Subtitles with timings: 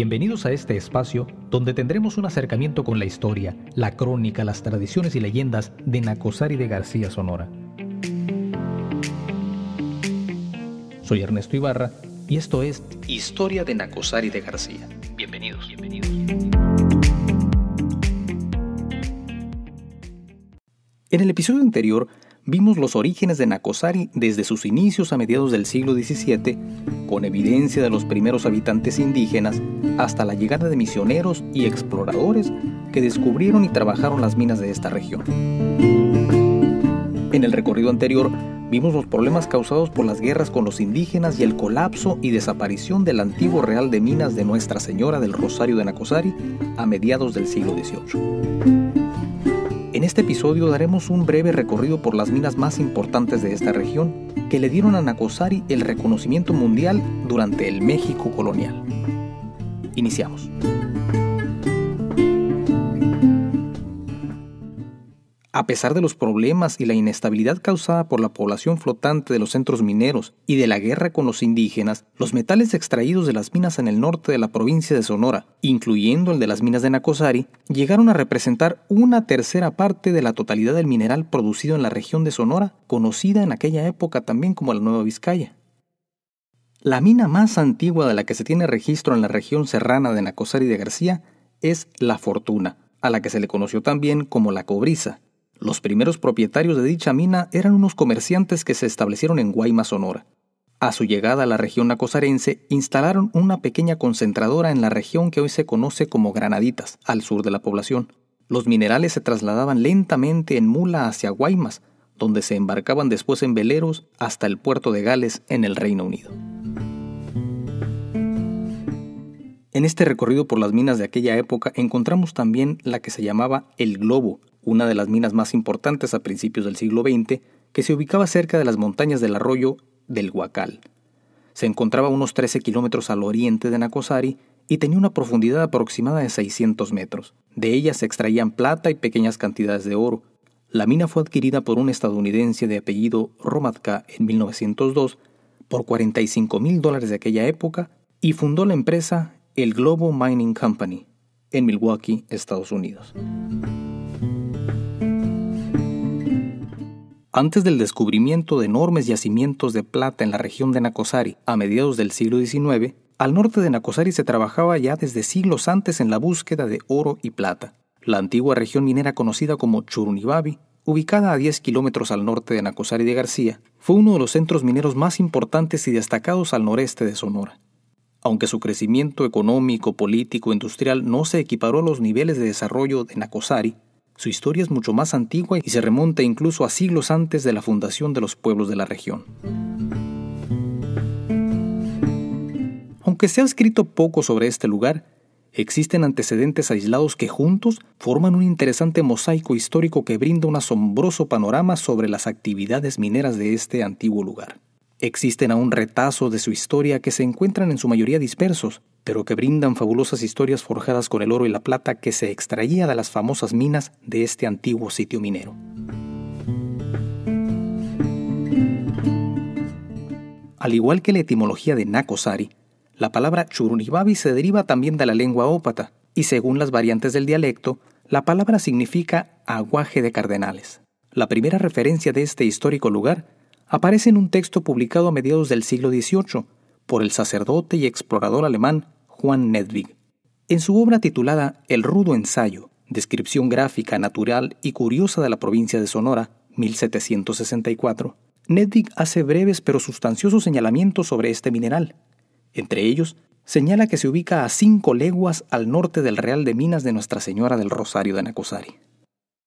[0.00, 5.14] Bienvenidos a este espacio donde tendremos un acercamiento con la historia, la crónica, las tradiciones
[5.14, 7.50] y leyendas de Nacosari de García Sonora.
[11.02, 11.90] Soy Ernesto Ibarra
[12.28, 14.88] y esto es Historia de Nacosari de García.
[15.16, 16.08] Bienvenidos, bienvenidos.
[21.10, 22.08] En el episodio anterior
[22.46, 26.58] vimos los orígenes de Nacosari desde sus inicios a mediados del siglo XVII,
[27.08, 29.60] con evidencia de los primeros habitantes indígenas,
[29.98, 32.52] hasta la llegada de misioneros y exploradores
[32.92, 35.24] que descubrieron y trabajaron las minas de esta región.
[37.32, 38.30] En el recorrido anterior
[38.70, 43.04] vimos los problemas causados por las guerras con los indígenas y el colapso y desaparición
[43.04, 46.34] del antiguo Real de Minas de Nuestra Señora del Rosario de Nacosari
[46.76, 48.79] a mediados del siglo XVIII.
[50.00, 54.28] En este episodio daremos un breve recorrido por las minas más importantes de esta región
[54.48, 58.82] que le dieron a Nacosari el reconocimiento mundial durante el México colonial.
[59.96, 60.48] Iniciamos.
[65.52, 69.50] A pesar de los problemas y la inestabilidad causada por la población flotante de los
[69.50, 73.80] centros mineros y de la guerra con los indígenas, los metales extraídos de las minas
[73.80, 77.48] en el norte de la provincia de Sonora, incluyendo el de las minas de Nacosari,
[77.66, 82.22] llegaron a representar una tercera parte de la totalidad del mineral producido en la región
[82.22, 85.56] de Sonora, conocida en aquella época también como la Nueva Vizcaya.
[86.80, 90.22] La mina más antigua de la que se tiene registro en la región serrana de
[90.22, 91.24] Nacosari de García
[91.60, 95.18] es La Fortuna, a la que se le conoció también como La Cobriza,
[95.60, 100.26] los primeros propietarios de dicha mina eran unos comerciantes que se establecieron en Guaymas, Sonora.
[100.80, 105.42] A su llegada a la región nacosarense, instalaron una pequeña concentradora en la región que
[105.42, 108.08] hoy se conoce como Granaditas, al sur de la población.
[108.48, 111.82] Los minerales se trasladaban lentamente en mula hacia Guaymas,
[112.16, 116.30] donde se embarcaban después en veleros hasta el puerto de Gales en el Reino Unido.
[119.72, 123.66] En este recorrido por las minas de aquella época encontramos también la que se llamaba
[123.76, 127.40] El Globo, una de las minas más importantes a principios del siglo XX,
[127.72, 129.76] que se ubicaba cerca de las montañas del arroyo
[130.08, 130.80] del Huacal.
[131.52, 134.38] Se encontraba a unos 13 kilómetros al oriente de Nacosari
[134.68, 137.34] y tenía una profundidad aproximada de 600 metros.
[137.56, 140.22] De ella se extraían plata y pequeñas cantidades de oro.
[140.70, 145.18] La mina fue adquirida por un estadounidense de apellido Romatka en 1902
[145.68, 151.06] por 45 mil dólares de aquella época y fundó la empresa el Global Mining Company
[151.50, 153.12] en Milwaukee, Estados Unidos.
[157.32, 161.96] Antes del descubrimiento de enormes yacimientos de plata en la región de Nacosari a mediados
[161.96, 166.18] del siglo XIX, al norte de Nacosari se trabajaba ya desde siglos antes en la
[166.18, 167.76] búsqueda de oro y plata.
[168.02, 173.04] La antigua región minera conocida como Churunibabi, ubicada a 10 kilómetros al norte de Nacosari
[173.04, 177.14] de García, fue uno de los centros mineros más importantes y destacados al noreste de
[177.14, 177.60] Sonora.
[178.22, 183.14] Aunque su crecimiento económico, político, industrial no se equiparó a los niveles de desarrollo de
[183.14, 183.76] Nacosari,
[184.20, 187.62] su historia es mucho más antigua y se remonta incluso a siglos antes de la
[187.62, 189.24] fundación de los pueblos de la región.
[193.02, 195.06] Aunque se ha escrito poco sobre este lugar,
[195.54, 201.76] existen antecedentes aislados que juntos forman un interesante mosaico histórico que brinda un asombroso panorama
[201.76, 204.60] sobre las actividades mineras de este antiguo lugar.
[205.02, 209.34] Existen aún retazos de su historia que se encuentran en su mayoría dispersos, pero que
[209.34, 213.08] brindan fabulosas historias forjadas con el oro y la plata que se extraía de las
[213.08, 215.56] famosas minas de este antiguo sitio minero.
[220.58, 222.50] Al igual que la etimología de Nakosari,
[222.94, 227.24] la palabra Churunibabi se deriva también de la lengua ópata, y según las variantes del
[227.24, 230.82] dialecto, la palabra significa aguaje de cardenales.
[231.10, 233.39] La primera referencia de este histórico lugar
[233.70, 236.44] aparece en un texto publicado a mediados del siglo XVIII
[236.86, 239.96] por el sacerdote y explorador alemán Juan Nedvig.
[240.48, 245.80] En su obra titulada El rudo ensayo, descripción gráfica, natural y curiosa de la provincia
[245.80, 248.16] de Sonora, 1764,
[248.48, 251.94] Nedvig hace breves pero sustanciosos señalamientos sobre este mineral.
[252.52, 256.82] Entre ellos, señala que se ubica a cinco leguas al norte del Real de Minas
[256.82, 258.74] de Nuestra Señora del Rosario de Nacosari.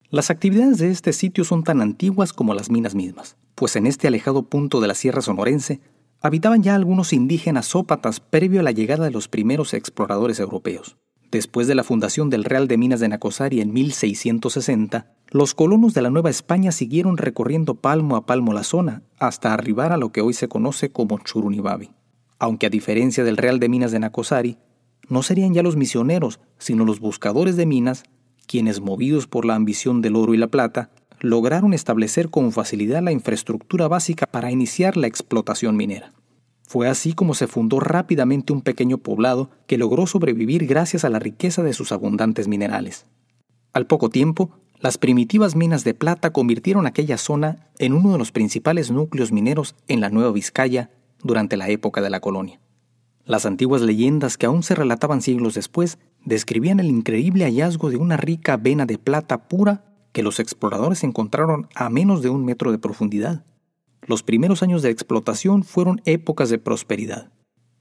[0.09, 4.07] Las actividades de este sitio son tan antiguas como las minas mismas, pues en este
[4.07, 5.81] alejado punto de la Sierra Sonorense
[6.21, 10.97] habitaban ya algunos indígenas zópatas previo a la llegada de los primeros exploradores europeos.
[11.31, 16.01] Después de la fundación del Real de Minas de Nacosari en 1660, los colonos de
[16.01, 20.21] la Nueva España siguieron recorriendo palmo a palmo la zona hasta arribar a lo que
[20.21, 21.91] hoy se conoce como Churunibabi.
[22.39, 24.57] Aunque a diferencia del Real de Minas de Nacosari,
[25.09, 28.03] no serían ya los misioneros, sino los buscadores de minas
[28.45, 30.91] quienes, movidos por la ambición del oro y la plata,
[31.23, 36.11] lograron establecer con facilidad la infraestructura básica para iniciar la explotación minera.
[36.67, 41.19] Fue así como se fundó rápidamente un pequeño poblado que logró sobrevivir gracias a la
[41.19, 43.05] riqueza de sus abundantes minerales.
[43.71, 48.33] Al poco tiempo, las primitivas minas de plata convirtieron aquella zona en uno de los
[48.33, 50.89] principales núcleos mineros en la Nueva Vizcaya
[51.23, 52.59] durante la época de la colonia.
[53.23, 58.17] Las antiguas leyendas que aún se relataban siglos después describían el increíble hallazgo de una
[58.17, 62.77] rica vena de plata pura que los exploradores encontraron a menos de un metro de
[62.77, 63.43] profundidad.
[64.05, 67.31] Los primeros años de explotación fueron épocas de prosperidad,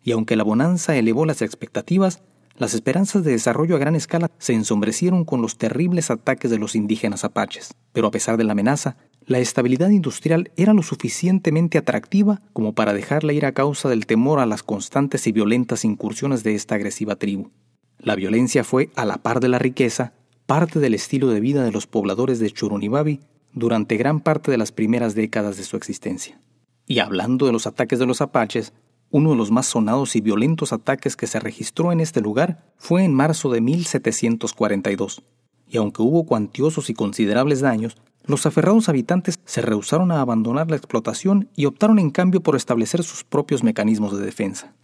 [0.03, 2.23] y aunque la bonanza elevó las expectativas,
[2.57, 6.75] las esperanzas de desarrollo a gran escala se ensombrecieron con los terribles ataques de los
[6.75, 7.75] indígenas apaches.
[7.93, 12.93] Pero a pesar de la amenaza, la estabilidad industrial era lo suficientemente atractiva como para
[12.93, 17.17] dejarla ir a causa del temor a las constantes y violentas incursiones de esta agresiva
[17.17, 17.51] tribu.
[17.99, 20.13] La violencia fue, a la par de la riqueza,
[20.55, 23.21] parte del estilo de vida de los pobladores de Churunibabi
[23.55, 26.39] durante gran parte de las primeras décadas de su existencia.
[26.87, 28.75] Y hablando de los ataques de los apaches,
[29.11, 33.03] uno de los más sonados y violentos ataques que se registró en este lugar fue
[33.03, 35.23] en marzo de 1742,
[35.71, 40.77] y aunque hubo cuantiosos y considerables daños, los aferrados habitantes se rehusaron a abandonar la
[40.77, 44.75] explotación y optaron en cambio por establecer sus propios mecanismos de defensa.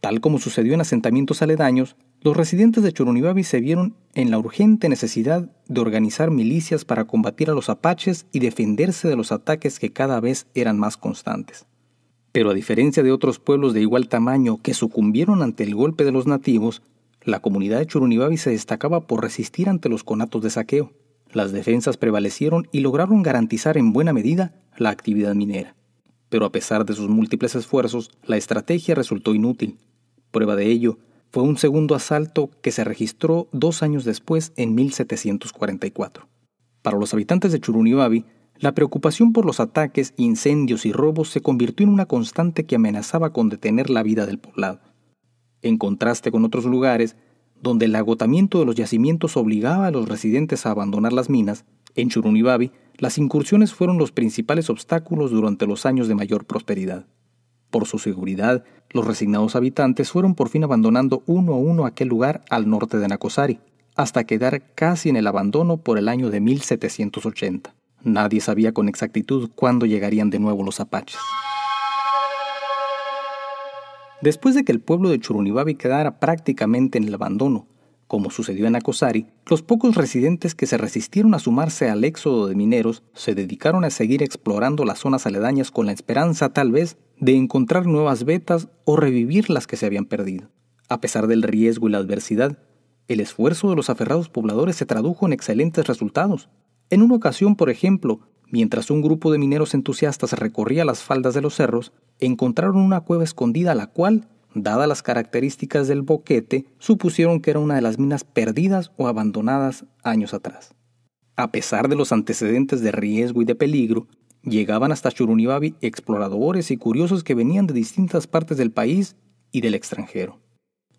[0.00, 4.88] Tal como sucedió en asentamientos aledaños, los residentes de Churunibabi se vieron en la urgente
[4.88, 9.92] necesidad de organizar milicias para combatir a los apaches y defenderse de los ataques que
[9.92, 11.66] cada vez eran más constantes.
[12.30, 16.12] Pero a diferencia de otros pueblos de igual tamaño que sucumbieron ante el golpe de
[16.12, 16.82] los nativos,
[17.22, 20.92] la comunidad de Churunibabi se destacaba por resistir ante los conatos de saqueo.
[21.32, 25.74] Las defensas prevalecieron y lograron garantizar en buena medida la actividad minera.
[26.28, 29.78] Pero a pesar de sus múltiples esfuerzos, la estrategia resultó inútil.
[30.30, 30.98] Prueba de ello
[31.32, 36.28] fue un segundo asalto que se registró dos años después, en 1744.
[36.82, 38.26] Para los habitantes de Churunibabi,
[38.58, 43.32] la preocupación por los ataques, incendios y robos se convirtió en una constante que amenazaba
[43.32, 44.80] con detener la vida del poblado.
[45.62, 47.16] En contraste con otros lugares,
[47.58, 51.64] donde el agotamiento de los yacimientos obligaba a los residentes a abandonar las minas,
[51.94, 57.06] en Churunibabi las incursiones fueron los principales obstáculos durante los años de mayor prosperidad.
[57.72, 62.42] Por su seguridad, los resignados habitantes fueron por fin abandonando uno a uno aquel lugar
[62.50, 63.60] al norte de Nacosari,
[63.96, 67.74] hasta quedar casi en el abandono por el año de 1780.
[68.02, 71.18] Nadie sabía con exactitud cuándo llegarían de nuevo los apaches.
[74.20, 77.66] Después de que el pueblo de Churunibabi quedara prácticamente en el abandono,
[78.12, 82.54] como sucedió en Acosari, los pocos residentes que se resistieron a sumarse al éxodo de
[82.54, 87.34] mineros se dedicaron a seguir explorando las zonas aledañas con la esperanza, tal vez, de
[87.34, 90.50] encontrar nuevas vetas o revivir las que se habían perdido.
[90.90, 92.58] A pesar del riesgo y la adversidad,
[93.08, 96.50] el esfuerzo de los aferrados pobladores se tradujo en excelentes resultados.
[96.90, 98.20] En una ocasión, por ejemplo,
[98.54, 103.24] Mientras un grupo de mineros entusiastas recorría las faldas de los cerros, encontraron una cueva
[103.24, 108.24] escondida la cual, dadas las características del boquete, supusieron que era una de las minas
[108.24, 110.74] perdidas o abandonadas años atrás.
[111.36, 114.06] A pesar de los antecedentes de riesgo y de peligro,
[114.42, 119.16] llegaban hasta Churunibabi exploradores y curiosos que venían de distintas partes del país
[119.50, 120.40] y del extranjero.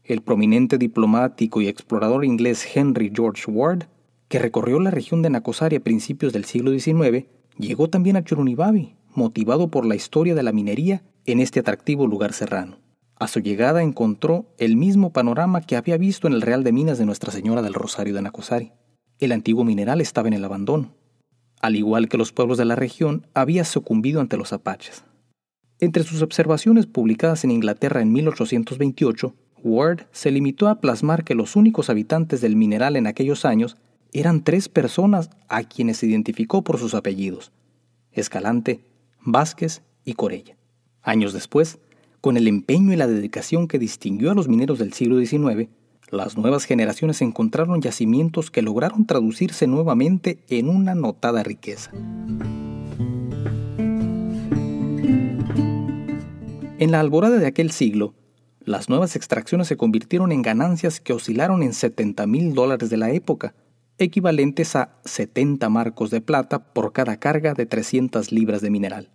[0.03, 3.83] El prominente diplomático y explorador inglés Henry George Ward,
[4.27, 7.25] que recorrió la región de Nacosari a principios del siglo XIX,
[7.57, 12.33] llegó también a Churunibabi, motivado por la historia de la minería en este atractivo lugar
[12.33, 12.82] serrano.
[13.23, 16.97] A su llegada encontró el mismo panorama que había visto en el Real de Minas
[16.97, 18.73] de Nuestra Señora del Rosario de Nacosari.
[19.17, 20.93] El antiguo mineral estaba en el abandono.
[21.61, 25.05] Al igual que los pueblos de la región, había sucumbido ante los apaches.
[25.79, 29.33] Entre sus observaciones publicadas en Inglaterra en 1828,
[29.63, 33.77] Ward se limitó a plasmar que los únicos habitantes del mineral en aquellos años
[34.11, 37.53] eran tres personas a quienes se identificó por sus apellidos,
[38.11, 38.81] Escalante,
[39.21, 40.57] Vázquez y Corella.
[41.01, 41.79] Años después,
[42.23, 45.67] con el empeño y la dedicación que distinguió a los mineros del siglo XIX,
[46.09, 51.91] las nuevas generaciones encontraron yacimientos que lograron traducirse nuevamente en una notada riqueza.
[56.79, 58.13] En la alborada de aquel siglo,
[58.63, 63.11] las nuevas extracciones se convirtieron en ganancias que oscilaron en 70 mil dólares de la
[63.11, 63.53] época,
[63.97, 69.11] equivalentes a 70 marcos de plata por cada carga de 300 libras de mineral.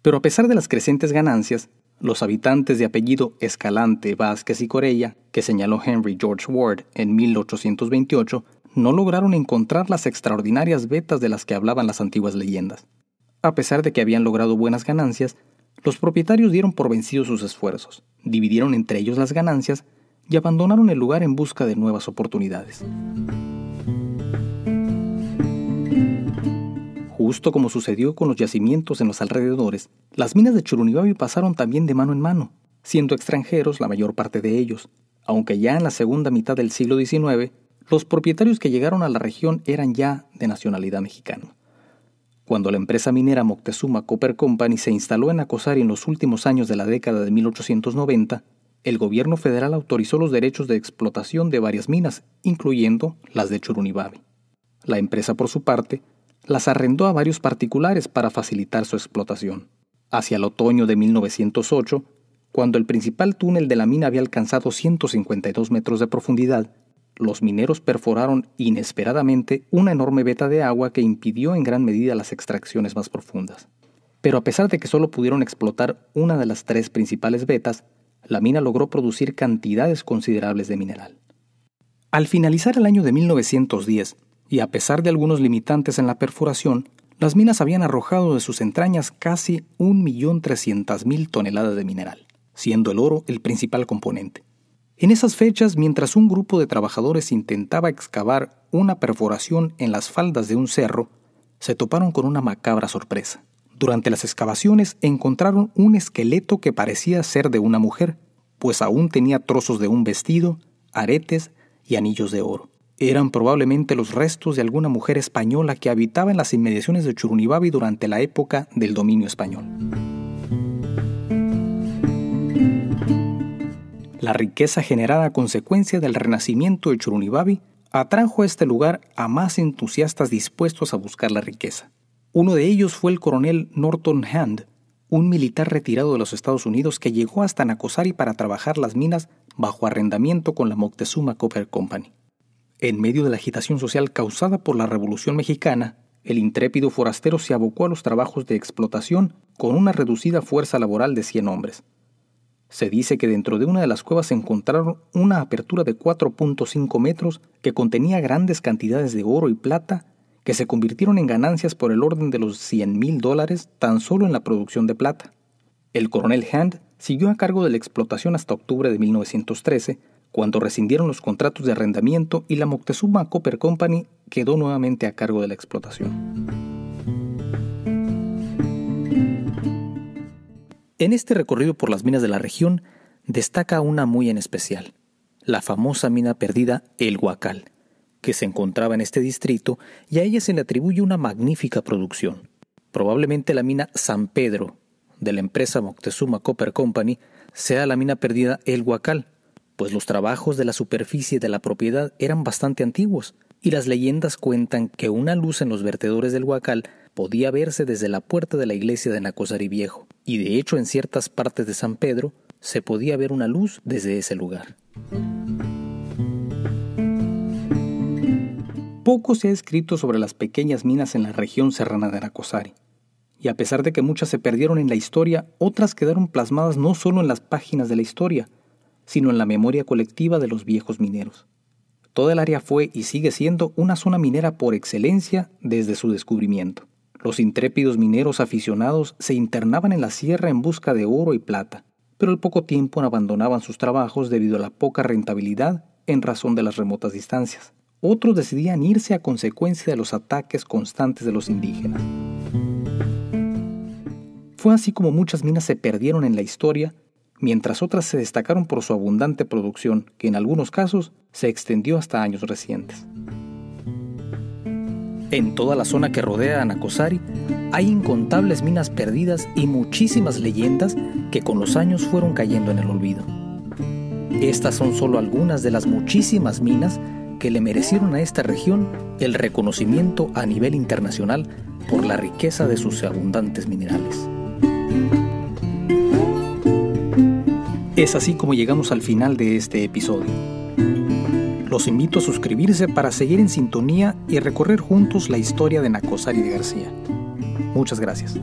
[0.00, 1.68] Pero a pesar de las crecientes ganancias,
[2.00, 8.44] los habitantes de apellido Escalante, Vázquez y Corella, que señaló Henry George Ward en 1828,
[8.74, 12.86] no lograron encontrar las extraordinarias vetas de las que hablaban las antiguas leyendas.
[13.42, 15.36] A pesar de que habían logrado buenas ganancias,
[15.82, 19.84] los propietarios dieron por vencidos sus esfuerzos, dividieron entre ellos las ganancias
[20.28, 22.84] y abandonaron el lugar en busca de nuevas oportunidades.
[27.26, 31.84] Justo como sucedió con los yacimientos en los alrededores, las minas de Churunibabi pasaron también
[31.84, 32.52] de mano en mano.
[32.84, 34.88] siendo extranjeros la mayor parte de ellos,
[35.24, 37.50] aunque ya en la segunda mitad del siglo XIX,
[37.88, 41.56] los propietarios que llegaron a la región eran ya de nacionalidad mexicana.
[42.44, 46.68] Cuando la empresa minera Moctezuma Copper Company se instaló en Acosari en los últimos años
[46.68, 48.44] de la década de 1890,
[48.84, 54.20] el gobierno federal autorizó los derechos de explotación de varias minas, incluyendo las de Churunibabi.
[54.84, 56.02] La empresa, por su parte,
[56.46, 59.68] las arrendó a varios particulares para facilitar su explotación.
[60.10, 62.04] Hacia el otoño de 1908,
[62.52, 66.70] cuando el principal túnel de la mina había alcanzado 152 metros de profundidad,
[67.16, 72.32] los mineros perforaron inesperadamente una enorme veta de agua que impidió en gran medida las
[72.32, 73.68] extracciones más profundas.
[74.20, 77.84] Pero a pesar de que solo pudieron explotar una de las tres principales vetas,
[78.24, 81.18] la mina logró producir cantidades considerables de mineral.
[82.10, 84.16] Al finalizar el año de 1910,
[84.48, 86.88] y a pesar de algunos limitantes en la perforación,
[87.18, 93.24] las minas habían arrojado de sus entrañas casi 1.300.000 toneladas de mineral, siendo el oro
[93.26, 94.44] el principal componente.
[94.98, 100.48] En esas fechas, mientras un grupo de trabajadores intentaba excavar una perforación en las faldas
[100.48, 101.10] de un cerro,
[101.58, 103.42] se toparon con una macabra sorpresa.
[103.78, 108.16] Durante las excavaciones encontraron un esqueleto que parecía ser de una mujer,
[108.58, 110.58] pues aún tenía trozos de un vestido,
[110.92, 111.50] aretes
[111.84, 112.70] y anillos de oro.
[112.98, 117.68] Eran probablemente los restos de alguna mujer española que habitaba en las inmediaciones de Churunibabi
[117.68, 119.64] durante la época del dominio español.
[124.18, 127.60] La riqueza generada a consecuencia del renacimiento de Churunibabi
[127.92, 131.90] atrajo a este lugar a más entusiastas dispuestos a buscar la riqueza.
[132.32, 134.66] Uno de ellos fue el coronel Norton Hand,
[135.10, 139.28] un militar retirado de los Estados Unidos que llegó hasta Nacosari para trabajar las minas
[139.56, 142.12] bajo arrendamiento con la Moctezuma Copper Company.
[142.78, 147.54] En medio de la agitación social causada por la Revolución Mexicana, el intrépido forastero se
[147.54, 151.84] abocó a los trabajos de explotación con una reducida fuerza laboral de 100 hombres.
[152.68, 157.00] Se dice que dentro de una de las cuevas se encontraron una apertura de 4.5
[157.00, 160.04] metros que contenía grandes cantidades de oro y plata
[160.44, 164.26] que se convirtieron en ganancias por el orden de los 100 mil dólares tan solo
[164.26, 165.32] en la producción de plata.
[165.94, 169.98] El coronel Hand siguió a cargo de la explotación hasta octubre de 1913,
[170.32, 175.40] cuando rescindieron los contratos de arrendamiento y la Moctezuma Copper Company quedó nuevamente a cargo
[175.40, 176.46] de la explotación.
[180.98, 182.82] En este recorrido por las minas de la región
[183.26, 184.94] destaca una muy en especial,
[185.42, 187.66] la famosa mina perdida El Huacal,
[188.20, 189.78] que se encontraba en este distrito
[190.08, 192.48] y a ella se le atribuye una magnífica producción.
[192.92, 194.78] Probablemente la mina San Pedro,
[195.20, 197.18] de la empresa Moctezuma Copper Company,
[197.52, 199.28] sea la mina perdida El Huacal,
[199.76, 204.36] pues los trabajos de la superficie de la propiedad eran bastante antiguos, y las leyendas
[204.36, 208.66] cuentan que una luz en los vertedores del Huacal podía verse desde la puerta de
[208.66, 212.82] la iglesia de Nacosari Viejo, y de hecho en ciertas partes de San Pedro se
[212.82, 214.76] podía ver una luz desde ese lugar.
[219.04, 222.74] Poco se ha escrito sobre las pequeñas minas en la región serrana de Nacosari,
[223.38, 226.94] y a pesar de que muchas se perdieron en la historia, otras quedaron plasmadas no
[226.94, 228.48] solo en las páginas de la historia,
[229.06, 231.46] sino en la memoria colectiva de los viejos mineros.
[232.12, 236.86] Toda el área fue y sigue siendo una zona minera por excelencia desde su descubrimiento.
[237.22, 241.84] Los intrépidos mineros aficionados se internaban en la sierra en busca de oro y plata,
[242.18, 246.62] pero al poco tiempo abandonaban sus trabajos debido a la poca rentabilidad en razón de
[246.62, 247.72] las remotas distancias.
[248.00, 252.02] Otros decidían irse a consecuencia de los ataques constantes de los indígenas.
[254.56, 256.94] Fue así como muchas minas se perdieron en la historia,
[257.40, 262.22] mientras otras se destacaron por su abundante producción, que en algunos casos se extendió hasta
[262.22, 263.06] años recientes.
[265.32, 267.20] En toda la zona que rodea a Nacosari
[267.72, 270.96] hay incontables minas perdidas y muchísimas leyendas
[271.32, 273.24] que con los años fueron cayendo en el olvido.
[274.30, 277.00] Estas son solo algunas de las muchísimas minas
[277.40, 278.88] que le merecieron a esta región
[279.18, 281.48] el reconocimiento a nivel internacional
[281.90, 284.28] por la riqueza de sus abundantes minerales.
[287.96, 290.26] Es así como llegamos al final de este episodio.
[291.66, 296.42] Los invito a suscribirse para seguir en sintonía y recorrer juntos la historia de Nacosari
[296.42, 296.92] de García.
[297.74, 298.38] Muchas gracias.